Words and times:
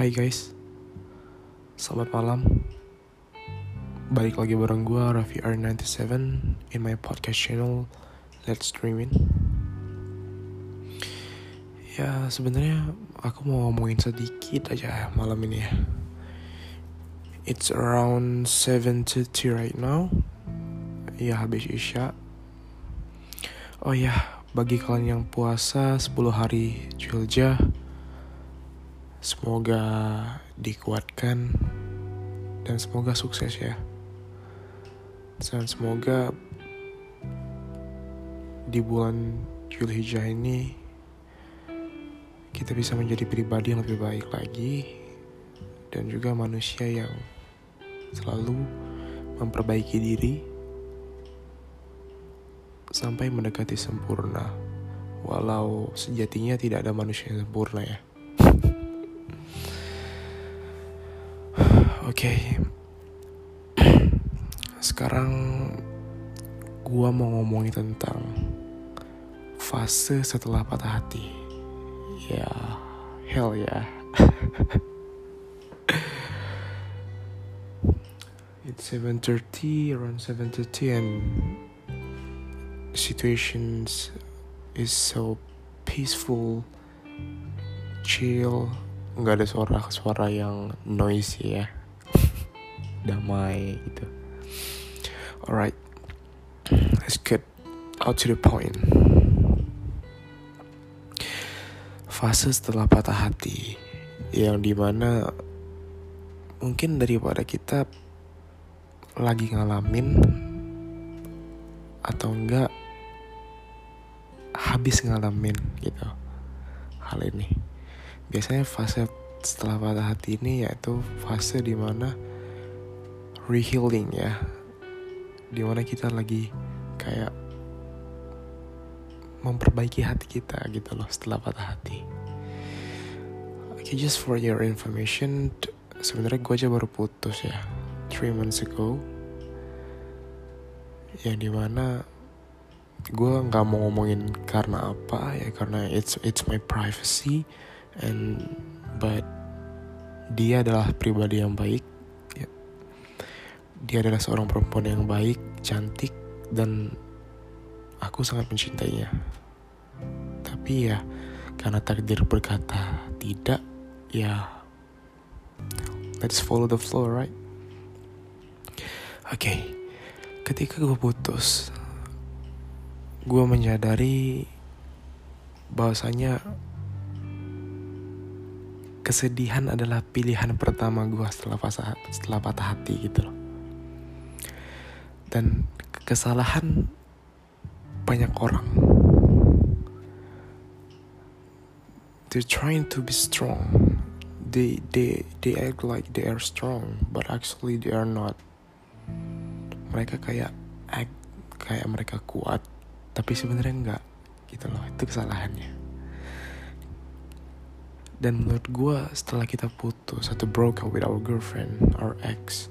Hai 0.00 0.08
guys, 0.08 0.56
selamat 1.76 2.08
malam. 2.08 2.64
Balik 4.08 4.40
lagi 4.40 4.56
bareng 4.56 4.80
gue 4.80 4.96
Raffi 4.96 5.44
R97 5.44 6.00
in 6.72 6.80
my 6.80 6.96
podcast 6.96 7.36
channel 7.36 7.84
Let's 8.48 8.72
Dreamin. 8.72 9.12
Ya 12.00 12.32
sebenarnya 12.32 12.96
aku 13.20 13.44
mau 13.44 13.68
ngomongin 13.68 14.00
sedikit 14.00 14.72
aja 14.72 15.12
malam 15.12 15.36
ini 15.44 15.68
ya. 15.68 15.70
It's 17.44 17.68
around 17.68 18.48
7.30 18.48 19.52
right 19.52 19.76
now. 19.76 20.08
Ya 21.20 21.44
habis 21.44 21.68
isya. 21.68 22.16
Oh 23.84 23.92
ya, 23.92 24.16
bagi 24.56 24.80
kalian 24.80 25.04
yang 25.04 25.22
puasa 25.28 26.00
10 26.00 26.16
hari 26.32 26.88
Julja, 26.96 27.60
Semoga 29.20 29.84
dikuatkan 30.56 31.52
dan 32.64 32.76
semoga 32.80 33.12
sukses 33.12 33.52
ya. 33.60 33.76
Dan 35.44 35.68
semoga 35.68 36.32
di 38.64 38.80
bulan 38.80 39.36
Julhijjah 39.68 40.24
ini 40.24 40.72
kita 42.56 42.72
bisa 42.72 42.96
menjadi 42.96 43.28
pribadi 43.28 43.76
yang 43.76 43.84
lebih 43.84 44.00
baik 44.00 44.26
lagi 44.32 44.88
dan 45.92 46.08
juga 46.08 46.32
manusia 46.32 46.88
yang 46.88 47.12
selalu 48.16 48.56
memperbaiki 49.36 50.00
diri 50.00 50.40
sampai 52.88 53.28
mendekati 53.28 53.76
sempurna. 53.76 54.48
Walau 55.28 55.92
sejatinya 55.92 56.56
tidak 56.56 56.88
ada 56.88 56.96
manusia 56.96 57.36
yang 57.36 57.44
sempurna 57.44 57.84
ya. 57.84 58.00
Oke. 62.10 62.26
Okay. 62.26 62.58
Sekarang 64.90 65.30
gua 66.82 67.14
mau 67.14 67.38
ngomongin 67.38 67.70
tentang 67.70 68.18
fase 69.54 70.18
setelah 70.26 70.66
patah 70.66 70.98
hati. 70.98 71.30
Ya, 72.26 72.50
hell 73.30 73.54
ya. 73.54 73.86
It's 78.66 78.90
7:30, 78.90 79.94
around 79.94 80.18
7:30 80.18 80.90
and 80.90 81.22
situations 82.90 84.10
is 84.74 84.90
so 84.90 85.38
peaceful, 85.86 86.66
chill, 88.02 88.66
nggak 89.14 89.38
ada 89.38 89.46
suara-suara 89.46 90.26
yang 90.26 90.74
noisy 90.82 91.62
ya 91.62 91.79
damai 93.04 93.80
gitu. 93.88 94.04
Alright, 95.46 95.76
let's 97.00 97.16
get 97.16 97.40
out 98.04 98.20
to 98.20 98.28
the 98.28 98.38
point. 98.38 98.76
Fase 102.10 102.52
setelah 102.52 102.84
patah 102.84 103.16
hati 103.28 103.80
yang 104.36 104.60
di 104.60 104.76
mana 104.76 105.32
mungkin 106.60 107.00
daripada 107.00 107.40
kita 107.40 107.88
lagi 109.16 109.50
ngalamin 109.50 110.20
atau 112.04 112.30
enggak 112.30 112.68
habis 114.52 115.00
ngalamin 115.00 115.56
gitu 115.80 116.06
hal 117.00 117.20
ini 117.24 117.48
biasanya 118.28 118.62
fase 118.62 119.08
setelah 119.40 119.80
patah 119.80 120.12
hati 120.12 120.36
ini 120.36 120.68
yaitu 120.68 121.00
fase 121.24 121.64
di 121.64 121.72
mana 121.72 122.12
rehealing 123.48 124.10
ya. 124.12 124.36
Di 125.50 125.62
mana 125.64 125.80
kita 125.86 126.10
lagi 126.12 126.50
kayak 127.00 127.32
memperbaiki 129.40 130.04
hati 130.04 130.28
kita 130.28 130.60
gitu 130.68 130.92
loh 130.92 131.08
setelah 131.08 131.40
patah 131.40 131.76
hati. 131.76 132.04
Okay, 133.80 133.96
just 133.96 134.20
for 134.20 134.36
your 134.36 134.60
information 134.60 135.48
sebenarnya 136.00 136.40
gue 136.44 136.54
aja 136.56 136.68
baru 136.68 136.88
putus 136.88 137.44
ya 137.44 137.56
three 138.12 138.32
months 138.32 138.60
ago. 138.60 139.00
Yang 141.24 141.36
di 141.40 141.50
mana 141.50 142.04
gue 143.08 143.32
nggak 143.48 143.64
mau 143.64 143.88
ngomongin 143.88 144.28
karena 144.44 144.92
apa 144.92 145.32
ya 145.40 145.48
karena 145.56 145.88
it's 145.88 146.20
it's 146.20 146.44
my 146.44 146.60
privacy 146.60 147.48
and 148.04 148.44
but 149.00 149.24
dia 150.36 150.60
adalah 150.60 150.92
pribadi 150.94 151.40
yang 151.40 151.56
baik 151.56 151.82
dia 153.80 154.04
adalah 154.04 154.20
seorang 154.20 154.44
perempuan 154.44 154.84
yang 154.84 155.02
baik, 155.08 155.40
cantik, 155.64 156.12
dan 156.52 156.92
aku 157.96 158.20
sangat 158.20 158.44
mencintainya. 158.52 159.08
Tapi 160.44 160.92
ya, 160.92 161.00
karena 161.56 161.80
takdir 161.80 162.20
berkata 162.28 163.08
tidak, 163.16 163.64
ya 164.12 164.44
let's 166.20 166.40
follow 166.40 166.68
the 166.68 166.76
flow, 166.76 167.08
right? 167.08 167.32
Oke, 169.30 169.48
okay. 169.48 169.58
ketika 170.44 170.82
gue 170.82 170.98
putus, 170.98 171.72
gue 173.24 173.44
menyadari 173.48 174.44
bahwasanya 175.72 176.42
kesedihan 179.00 179.72
adalah 179.72 180.04
pilihan 180.04 180.58
pertama 180.58 181.06
gue 181.06 181.24
setelah 181.30 181.56
patah 181.56 181.94
setelah 182.10 182.42
patah 182.42 182.74
hati 182.74 182.94
gitu 183.06 183.26
loh 183.26 183.39
dan 185.30 185.70
kesalahan 186.04 186.90
banyak 188.04 188.30
orang. 188.42 188.66
They're 192.30 192.46
trying 192.46 192.86
to 192.94 193.02
be 193.02 193.14
strong. 193.14 193.98
They 194.50 194.82
they 194.90 195.26
they 195.42 195.54
act 195.54 195.86
like 195.86 196.10
they 196.14 196.26
are 196.26 196.42
strong 196.42 197.06
but 197.14 197.30
actually 197.30 197.78
they 197.78 197.94
are 197.94 198.06
not. 198.06 198.34
Mereka 199.94 200.22
kayak 200.22 200.54
act 200.90 201.14
kayak 201.58 201.86
mereka 201.86 202.18
kuat 202.26 202.62
tapi 203.14 203.34
sebenarnya 203.34 203.74
enggak 203.74 204.02
gitu 204.50 204.66
loh. 204.70 204.82
Itu 204.94 205.06
kesalahannya. 205.06 205.78
Dan 208.20 208.44
menurut 208.44 208.66
gue 208.68 208.98
setelah 209.16 209.48
kita 209.48 209.72
putus 209.72 210.28
atau 210.28 210.44
broke 210.44 210.84
up 210.84 210.92
with 210.92 211.06
our 211.06 211.16
girlfriend 211.16 211.96
our 211.96 212.20
ex 212.20 212.68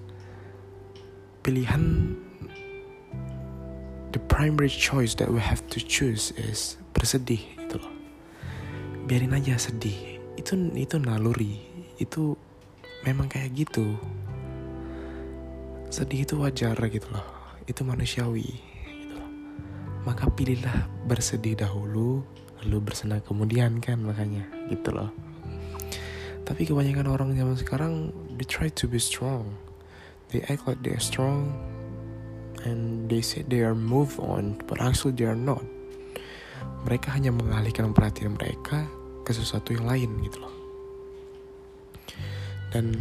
pilihan 1.41 2.14
primary 4.39 4.72
choice 4.72 5.19
that 5.19 5.27
we 5.27 5.44
have 5.44 5.59
to 5.67 5.83
choose 5.83 6.31
is 6.39 6.79
bersedih 6.95 7.44
gitu 7.59 7.75
loh. 7.75 7.91
Biarin 9.03 9.35
aja 9.35 9.59
sedih. 9.59 10.16
Itu 10.39 10.55
itu 10.79 10.95
naluri. 10.95 11.59
Itu 12.00 12.39
memang 13.03 13.28
kayak 13.28 13.51
gitu. 13.51 13.99
Sedih 15.91 16.23
itu 16.23 16.39
wajar 16.39 16.79
gitu 16.88 17.03
loh. 17.11 17.28
Itu 17.67 17.83
manusiawi 17.83 18.47
gitu 18.88 19.19
loh. 19.19 19.28
Maka 20.07 20.31
pilihlah 20.31 20.88
bersedih 21.03 21.59
dahulu 21.59 22.23
lalu 22.63 22.79
bersenang 22.79 23.19
kemudian 23.28 23.83
kan 23.83 23.99
makanya 23.99 24.47
gitu 24.72 24.95
loh. 24.95 25.11
Tapi 26.47 26.63
kebanyakan 26.63 27.11
orang 27.11 27.35
zaman 27.35 27.59
sekarang 27.59 27.94
they 28.39 28.47
try 28.47 28.72
to 28.72 28.88
be 28.88 29.03
strong. 29.03 29.51
They 30.31 30.47
act 30.47 30.64
like 30.64 30.79
they're 30.79 31.03
strong 31.03 31.52
and 32.67 33.08
they 33.08 33.23
say 33.23 33.46
they 33.47 33.64
are 33.64 33.76
move 33.76 34.20
on 34.20 34.59
but 34.67 34.82
actually 34.82 35.16
they 35.16 35.28
are 35.28 35.38
not. 35.38 35.64
Mereka 36.88 37.11
hanya 37.11 37.32
mengalihkan 37.32 37.91
perhatian 37.91 38.35
mereka 38.35 38.88
ke 39.23 39.32
sesuatu 39.35 39.76
yang 39.76 39.88
lain 39.88 40.09
gitu 40.26 40.40
loh. 40.41 40.56
Dan 42.70 42.96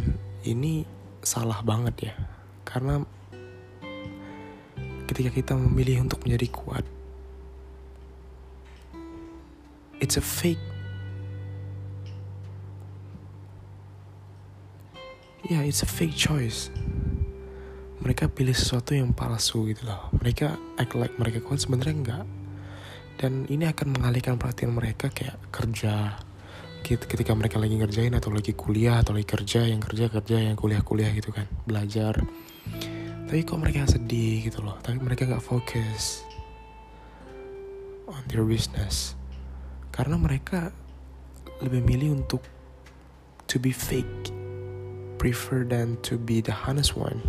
ini 0.47 0.87
salah 1.23 1.61
banget 1.67 2.13
ya 2.13 2.15
karena 2.63 3.03
ketika 5.11 5.31
kita 5.35 5.53
memilih 5.57 6.05
untuk 6.07 6.23
menjadi 6.23 6.47
kuat 6.53 6.85
it's 9.99 10.17
a 10.17 10.25
fake. 10.25 10.63
Yeah 15.49 15.65
it's 15.65 15.81
a 15.81 15.89
fake 15.89 16.13
choice 16.13 16.69
mereka 18.09 18.25
pilih 18.25 18.57
sesuatu 18.57 18.97
yang 18.97 19.13
palsu 19.13 19.69
gitu 19.69 19.85
loh. 19.85 20.09
Mereka 20.17 20.57
act 20.81 20.97
like 20.97 21.13
mereka 21.21 21.45
kuat 21.45 21.61
sebenarnya 21.61 21.93
enggak. 21.93 22.25
Dan 23.21 23.45
ini 23.53 23.69
akan 23.69 24.01
mengalihkan 24.01 24.41
perhatian 24.41 24.73
mereka 24.73 25.13
kayak 25.13 25.37
kerja. 25.53 26.17
Ketika 26.81 27.37
mereka 27.37 27.61
lagi 27.61 27.77
ngerjain 27.77 28.17
atau 28.17 28.33
lagi 28.33 28.57
kuliah 28.57 29.05
atau 29.05 29.13
lagi 29.13 29.29
kerja 29.29 29.69
yang 29.69 29.85
kerja 29.85 30.09
kerja 30.09 30.41
yang 30.41 30.57
kuliah 30.57 30.81
kuliah 30.81 31.13
gitu 31.13 31.37
kan 31.37 31.45
belajar. 31.69 32.17
Tapi 33.29 33.45
kok 33.45 33.61
mereka 33.61 33.85
sedih 33.85 34.49
gitu 34.49 34.65
loh? 34.65 34.81
Tapi 34.81 34.97
mereka 35.05 35.29
nggak 35.29 35.45
fokus 35.45 36.25
on 38.09 38.25
their 38.33 38.49
business. 38.49 39.21
Karena 39.93 40.17
mereka 40.17 40.73
lebih 41.61 41.85
milih 41.85 42.25
untuk 42.25 42.41
to 43.53 43.61
be 43.61 43.69
fake 43.69 44.33
prefer 45.21 45.61
than 45.61 46.01
to 46.01 46.17
be 46.17 46.41
the 46.41 46.57
honest 46.65 46.97
one 46.97 47.21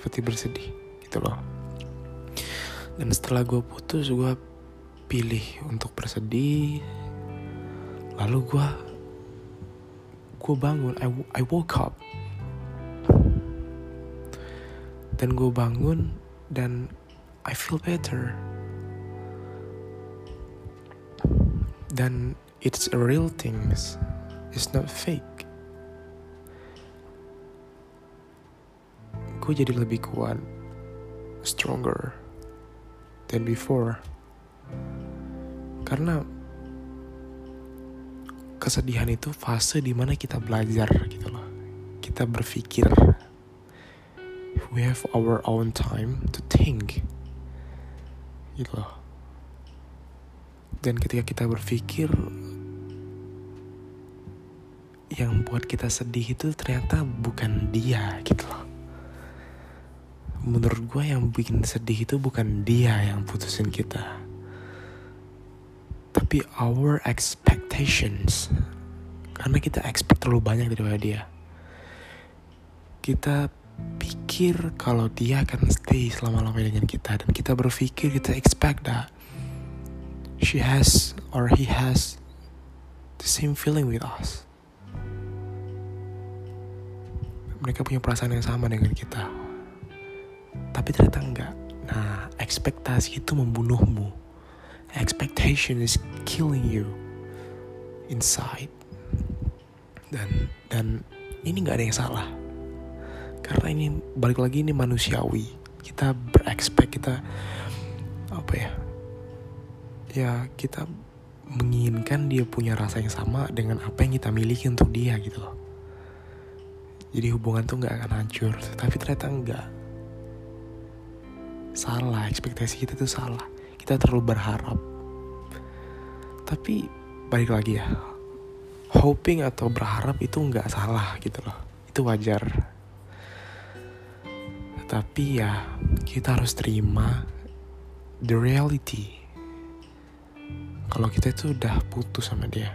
seperti 0.00 0.24
bersedih 0.24 0.68
gitu 1.04 1.20
loh. 1.20 1.36
Dan 2.96 3.12
setelah 3.12 3.44
gue 3.44 3.60
putus 3.60 4.08
gue 4.08 4.32
pilih 5.12 5.44
untuk 5.68 5.92
bersedih. 5.92 6.80
Lalu 8.16 8.38
gue 8.48 8.66
gue 10.40 10.54
bangun 10.56 10.96
I, 11.04 11.12
I 11.36 11.42
woke 11.52 11.76
up. 11.76 12.00
Dan 15.20 15.36
gue 15.36 15.52
bangun 15.52 16.16
dan 16.48 16.88
I 17.44 17.52
feel 17.52 17.76
better. 17.76 18.32
Dan 21.92 22.32
it's 22.64 22.88
a 22.92 22.98
real 22.98 23.28
things 23.28 24.00
it's 24.52 24.72
not 24.74 24.90
fake 24.90 25.48
gue 29.50 29.66
jadi 29.66 29.82
lebih 29.82 30.14
kuat 30.14 30.38
stronger 31.42 32.14
than 33.26 33.42
before. 33.42 33.98
Karena 35.82 36.22
kesedihan 38.62 39.10
itu 39.10 39.34
fase 39.34 39.82
di 39.82 39.90
mana 39.90 40.14
kita 40.14 40.38
belajar 40.38 40.86
gitu 41.10 41.34
loh. 41.34 41.42
Kita 41.98 42.30
berpikir 42.30 42.86
we 44.70 44.86
have 44.86 45.02
our 45.18 45.42
own 45.42 45.74
time 45.74 46.30
to 46.30 46.38
think 46.46 47.02
gitu 48.54 48.70
loh. 48.70 49.02
Dan 50.78 50.94
ketika 51.02 51.26
kita 51.26 51.44
berpikir 51.50 52.06
yang 55.10 55.42
buat 55.42 55.66
kita 55.66 55.90
sedih 55.90 56.38
itu 56.38 56.54
ternyata 56.54 57.02
bukan 57.02 57.74
dia 57.74 58.22
gitu 58.22 58.46
loh 58.46 58.69
menurut 60.44 60.82
gue 60.88 61.04
yang 61.04 61.28
bikin 61.28 61.64
sedih 61.64 62.08
itu 62.08 62.16
bukan 62.16 62.64
dia 62.64 62.96
yang 63.04 63.24
putusin 63.28 63.68
kita 63.68 64.20
tapi 66.10 66.42
our 66.58 66.98
expectations 67.06 68.48
karena 69.36 69.60
kita 69.62 69.80
expect 69.86 70.24
terlalu 70.24 70.42
banyak 70.42 70.66
daripada 70.72 70.98
dia 70.98 71.20
kita 73.00 73.48
pikir 73.96 74.76
kalau 74.76 75.08
dia 75.08 75.44
akan 75.44 75.68
stay 75.72 76.12
selama-lamanya 76.12 76.72
dengan 76.72 76.84
kita 76.84 77.20
dan 77.20 77.28
kita 77.32 77.56
berpikir 77.56 78.12
kita 78.20 78.36
expect 78.36 78.84
that 78.84 79.08
she 80.40 80.60
has 80.60 81.16
or 81.32 81.48
he 81.52 81.64
has 81.68 82.20
the 83.20 83.28
same 83.28 83.52
feeling 83.52 83.88
with 83.88 84.00
us. 84.04 84.44
Mereka 87.60 87.84
punya 87.84 88.00
perasaan 88.00 88.32
yang 88.32 88.44
sama 88.44 88.72
dengan 88.72 88.96
kita. 88.96 89.49
Tapi 90.80 90.96
ternyata 90.96 91.20
enggak. 91.20 91.52
Nah, 91.92 92.32
ekspektasi 92.40 93.20
itu 93.20 93.36
membunuhmu. 93.36 94.08
Expectation 94.96 95.84
is 95.84 96.00
killing 96.24 96.64
you 96.64 96.88
inside. 98.08 98.72
Dan 100.08 100.48
dan 100.72 101.04
ini 101.44 101.60
nggak 101.60 101.76
ada 101.76 101.84
yang 101.84 101.98
salah. 102.00 102.26
Karena 103.44 103.68
ini 103.68 103.86
balik 104.16 104.40
lagi 104.40 104.64
ini 104.64 104.72
manusiawi. 104.72 105.52
Kita 105.84 106.16
berekspek 106.16 106.96
kita 106.96 107.20
apa 108.32 108.54
ya? 108.56 108.72
ya 110.10 110.50
kita 110.58 110.90
menginginkan 111.50 112.26
dia 112.26 112.42
punya 112.42 112.74
rasa 112.74 113.02
yang 113.02 113.10
sama 113.10 113.46
dengan 113.50 113.78
apa 113.82 114.02
yang 114.02 114.18
kita 114.18 114.30
miliki 114.34 114.66
untuk 114.70 114.90
dia 114.90 115.18
gitu 115.18 115.42
loh 115.42 115.54
jadi 117.10 117.34
hubungan 117.34 117.66
tuh 117.66 117.82
nggak 117.82 117.94
akan 117.94 118.10
hancur 118.22 118.54
tapi 118.78 118.94
ternyata 118.98 119.26
enggak 119.26 119.66
salah 121.80 122.28
ekspektasi 122.28 122.84
kita 122.84 122.92
tuh 122.92 123.08
salah. 123.08 123.48
Kita 123.80 123.96
terlalu 123.96 124.36
berharap. 124.36 124.76
Tapi 126.44 126.84
balik 127.32 127.56
lagi 127.56 127.80
ya. 127.80 127.88
Hoping 129.00 129.40
atau 129.40 129.72
berharap 129.72 130.20
itu 130.20 130.36
nggak 130.36 130.68
salah 130.68 131.16
gitu 131.24 131.40
loh. 131.40 131.56
Itu 131.88 132.04
wajar. 132.04 132.44
Tapi 134.84 135.40
ya 135.40 135.72
kita 136.04 136.36
harus 136.36 136.52
terima 136.52 137.24
the 138.20 138.36
reality. 138.36 139.16
Kalau 140.90 141.08
kita 141.08 141.32
itu 141.32 141.56
udah 141.56 141.80
putus 141.88 142.28
sama 142.28 142.44
dia. 142.50 142.68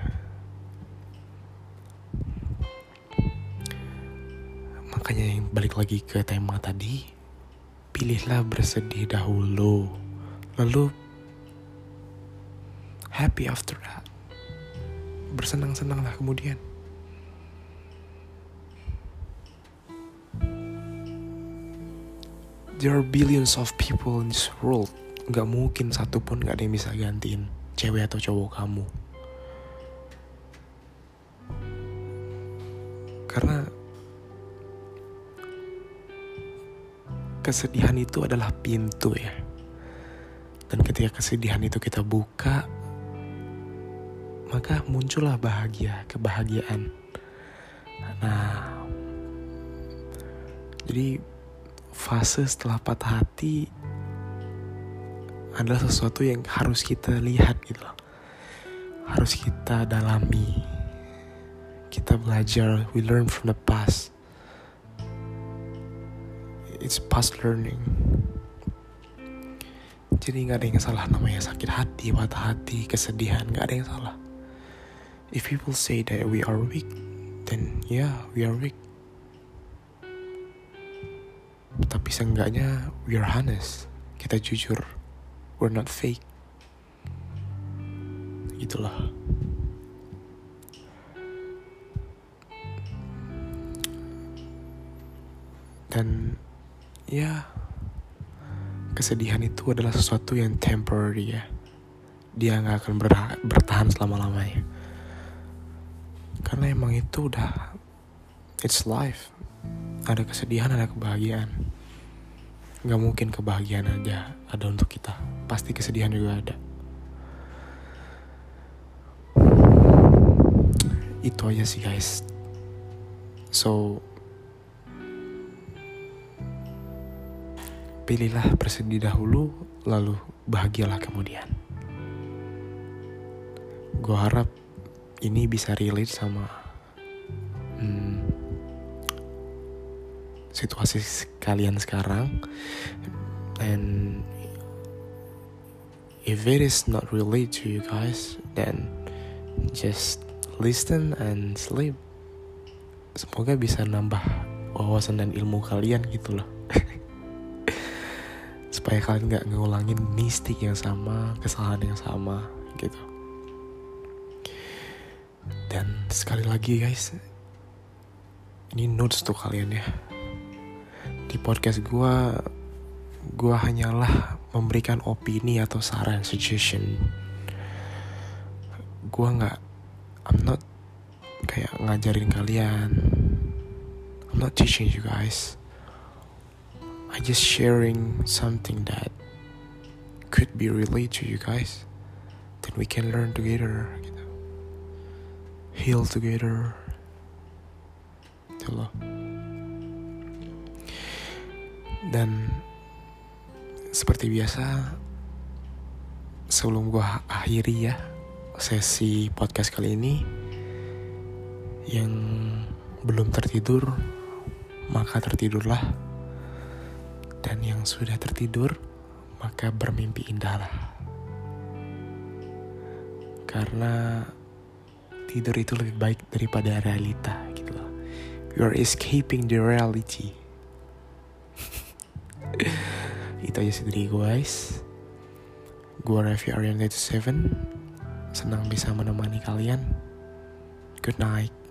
Makanya 4.90 5.26
yang 5.38 5.46
balik 5.52 5.78
lagi 5.78 6.02
ke 6.02 6.24
tema 6.24 6.56
tadi 6.58 7.15
pilihlah 7.96 8.44
bersedih 8.44 9.08
dahulu 9.08 9.88
lalu 10.60 10.92
happy 13.08 13.48
after 13.48 13.80
that. 13.88 14.04
Bersenang-senanglah 15.40 16.12
kemudian. 16.20 16.60
There 22.84 22.92
are 22.92 23.08
billions 23.08 23.56
of 23.56 23.72
people 23.80 24.20
in 24.20 24.36
this 24.36 24.52
world. 24.60 24.92
Gak 25.32 25.48
mungkin 25.48 25.96
satu 25.96 26.20
pun 26.20 26.44
gak 26.44 26.60
ada 26.60 26.68
yang 26.68 26.76
bisa 26.76 26.92
gantiin 26.92 27.48
cewek 27.80 28.12
atau 28.12 28.20
cowok 28.20 28.60
kamu. 28.60 28.86
Karena 33.32 33.64
kesedihan 37.46 37.94
itu 37.94 38.26
adalah 38.26 38.50
pintu 38.50 39.14
ya. 39.14 39.30
Dan 40.66 40.82
ketika 40.82 41.22
kesedihan 41.22 41.62
itu 41.62 41.78
kita 41.78 42.02
buka, 42.02 42.66
maka 44.50 44.82
muncullah 44.90 45.38
bahagia, 45.38 46.10
kebahagiaan. 46.10 46.90
Nah, 48.26 48.82
jadi 50.90 51.22
fase 51.94 52.50
setelah 52.50 52.82
patah 52.82 53.22
hati 53.22 53.70
adalah 55.54 55.86
sesuatu 55.86 56.26
yang 56.26 56.42
harus 56.50 56.82
kita 56.82 57.14
lihat 57.22 57.62
gitu 57.70 57.78
loh. 57.86 57.94
Harus 59.06 59.38
kita 59.38 59.86
dalami. 59.86 60.66
Kita 61.94 62.18
belajar, 62.18 62.90
we 62.98 63.06
learn 63.06 63.30
from 63.30 63.54
the 63.54 63.60
past. 63.70 64.15
It's 66.86 67.02
past 67.02 67.42
learning. 67.42 67.82
Jadi 70.22 70.38
nggak 70.46 70.62
ada 70.62 70.68
yang 70.70 70.78
salah 70.78 71.10
namanya 71.10 71.42
sakit 71.42 71.66
hati, 71.66 72.14
patah 72.14 72.54
hati, 72.54 72.86
kesedihan, 72.86 73.42
nggak 73.50 73.66
ada 73.66 73.74
yang 73.74 73.90
salah. 73.90 74.16
If 75.34 75.50
people 75.50 75.74
say 75.74 76.06
that 76.06 76.30
we 76.30 76.46
are 76.46 76.62
weak, 76.62 76.86
then 77.50 77.82
yeah, 77.90 78.14
we 78.38 78.46
are 78.46 78.54
weak. 78.54 78.78
Tapi 81.90 82.10
seenggaknya 82.14 82.94
we 83.10 83.18
are 83.18 83.26
honest, 83.26 83.90
kita 84.22 84.38
jujur 84.38 84.78
we're 85.58 85.74
not 85.74 85.90
fake 85.90 86.22
itulah 88.62 88.94
dan 95.90 96.36
ya 97.06 97.46
kesedihan 98.98 99.44
itu 99.44 99.76
adalah 99.76 99.94
sesuatu 99.94 100.34
yang 100.34 100.58
temporary 100.58 101.36
ya. 101.36 101.44
Dia 102.36 102.60
nggak 102.60 102.88
akan 102.88 102.94
bertahan 103.46 103.88
selama-lamanya. 103.92 104.64
Karena 106.42 106.72
emang 106.72 106.96
itu 106.96 107.28
udah 107.28 107.76
it's 108.64 108.88
life. 108.88 109.30
Ada 110.06 110.24
kesedihan 110.24 110.72
ada 110.72 110.88
kebahagiaan. 110.88 111.50
Nggak 112.86 113.02
mungkin 113.02 113.28
kebahagiaan 113.34 113.88
aja 113.90 114.32
ada 114.52 114.66
untuk 114.70 114.88
kita. 114.88 115.16
Pasti 115.50 115.74
kesedihan 115.74 116.12
juga 116.14 116.40
ada. 116.40 116.56
Itu 121.26 121.50
aja 121.50 121.66
sih 121.66 121.82
guys. 121.82 122.22
So 123.50 124.00
pilihlah 128.06 128.54
bersedih 128.54 129.02
dahulu 129.02 129.50
lalu 129.82 130.14
bahagialah 130.46 131.02
kemudian. 131.02 131.46
Gue 133.98 134.14
harap 134.14 134.46
ini 135.26 135.50
bisa 135.50 135.74
relate 135.74 136.14
sama 136.14 136.46
hmm, 137.82 138.22
situasi 140.54 141.02
kalian 141.42 141.82
sekarang. 141.82 142.30
And 143.58 144.22
if 146.30 146.46
it 146.46 146.62
is 146.62 146.86
not 146.86 147.10
relate 147.10 147.50
to 147.66 147.66
you 147.66 147.82
guys 147.82 148.38
then 148.54 148.86
just 149.74 150.22
listen 150.62 151.18
and 151.18 151.58
sleep. 151.58 151.98
Semoga 153.18 153.58
bisa 153.58 153.82
nambah 153.82 154.22
wawasan 154.78 155.24
dan 155.24 155.32
ilmu 155.34 155.64
kalian 155.64 156.06
gitu 156.14 156.38
loh 156.38 156.55
supaya 158.86 159.02
kalian 159.02 159.26
nggak 159.34 159.46
ngulangin 159.50 159.98
mistik 160.14 160.62
yang 160.62 160.78
sama 160.78 161.34
kesalahan 161.42 161.90
yang 161.90 161.98
sama 161.98 162.46
gitu. 162.78 163.02
Dan 165.74 166.06
sekali 166.14 166.46
lagi 166.46 166.78
guys 166.78 167.10
ini 168.78 168.86
notes 168.86 169.26
tuh 169.26 169.34
kalian 169.34 169.74
ya. 169.74 169.82
Di 171.26 171.42
podcast 171.42 171.82
gue 171.82 172.14
gue 173.34 173.56
hanyalah 173.58 174.38
memberikan 174.54 175.02
opini 175.02 175.58
atau 175.58 175.82
saran 175.82 176.22
suggestion. 176.22 177.02
Gue 179.10 179.28
nggak 179.34 179.58
I'm 180.30 180.46
not 180.46 180.62
kayak 181.50 181.74
ngajarin 181.82 182.30
kalian. 182.30 182.90
I'm 184.30 184.38
not 184.38 184.54
teaching 184.54 184.94
you 184.94 185.02
guys 185.02 185.58
I 187.16 187.24
just 187.24 187.40
sharing 187.40 188.28
something 188.28 188.84
that 188.92 189.08
could 190.36 190.52
be 190.60 190.68
relate 190.68 191.16
to 191.18 191.26
you 191.26 191.40
guys. 191.40 191.88
Then 192.68 192.76
we 192.76 192.84
can 192.84 193.08
learn 193.16 193.32
together 193.32 193.88
gitu. 194.04 194.26
heal 195.80 196.04
together. 196.04 196.76
Loh 198.66 198.90
dan 202.10 202.50
seperti 203.90 204.30
biasa 204.30 204.94
sebelum 206.52 206.94
gua 206.94 207.26
akhiri 207.26 207.90
ya 207.90 207.96
sesi 208.62 209.30
podcast 209.34 209.74
kali 209.74 209.98
ini 209.98 210.14
yang 211.90 212.14
belum 213.06 213.30
tertidur 213.30 213.94
maka 214.90 215.22
tertidurlah 215.22 215.82
dan 217.46 217.62
yang 217.62 217.86
sudah 217.86 218.18
tertidur 218.18 218.74
maka 219.38 219.70
bermimpi 219.70 220.26
indahlah. 220.34 220.98
Karena 223.46 224.26
tidur 225.30 225.54
itu 225.54 225.78
lebih 225.78 225.96
baik 226.02 226.20
daripada 226.34 226.82
realita 226.82 227.38
gitu 227.54 227.78
loh 227.78 227.86
you 228.56 228.64
are 228.64 228.74
escaping 228.74 229.46
the 229.52 229.60
reality. 229.60 230.32
Itu 233.48 233.62
aja 233.62 233.72
sih 233.72 233.86
dari 233.86 234.08
guys. 234.08 234.80
Gue 236.08 236.24
Raffi 236.24 236.56
Aryan 236.56 236.80
97 236.80 238.34
senang 238.36 238.64
bisa 238.72 238.92
menemani 238.96 239.44
kalian. 239.44 239.84
Good 241.04 241.20
night 241.20 241.65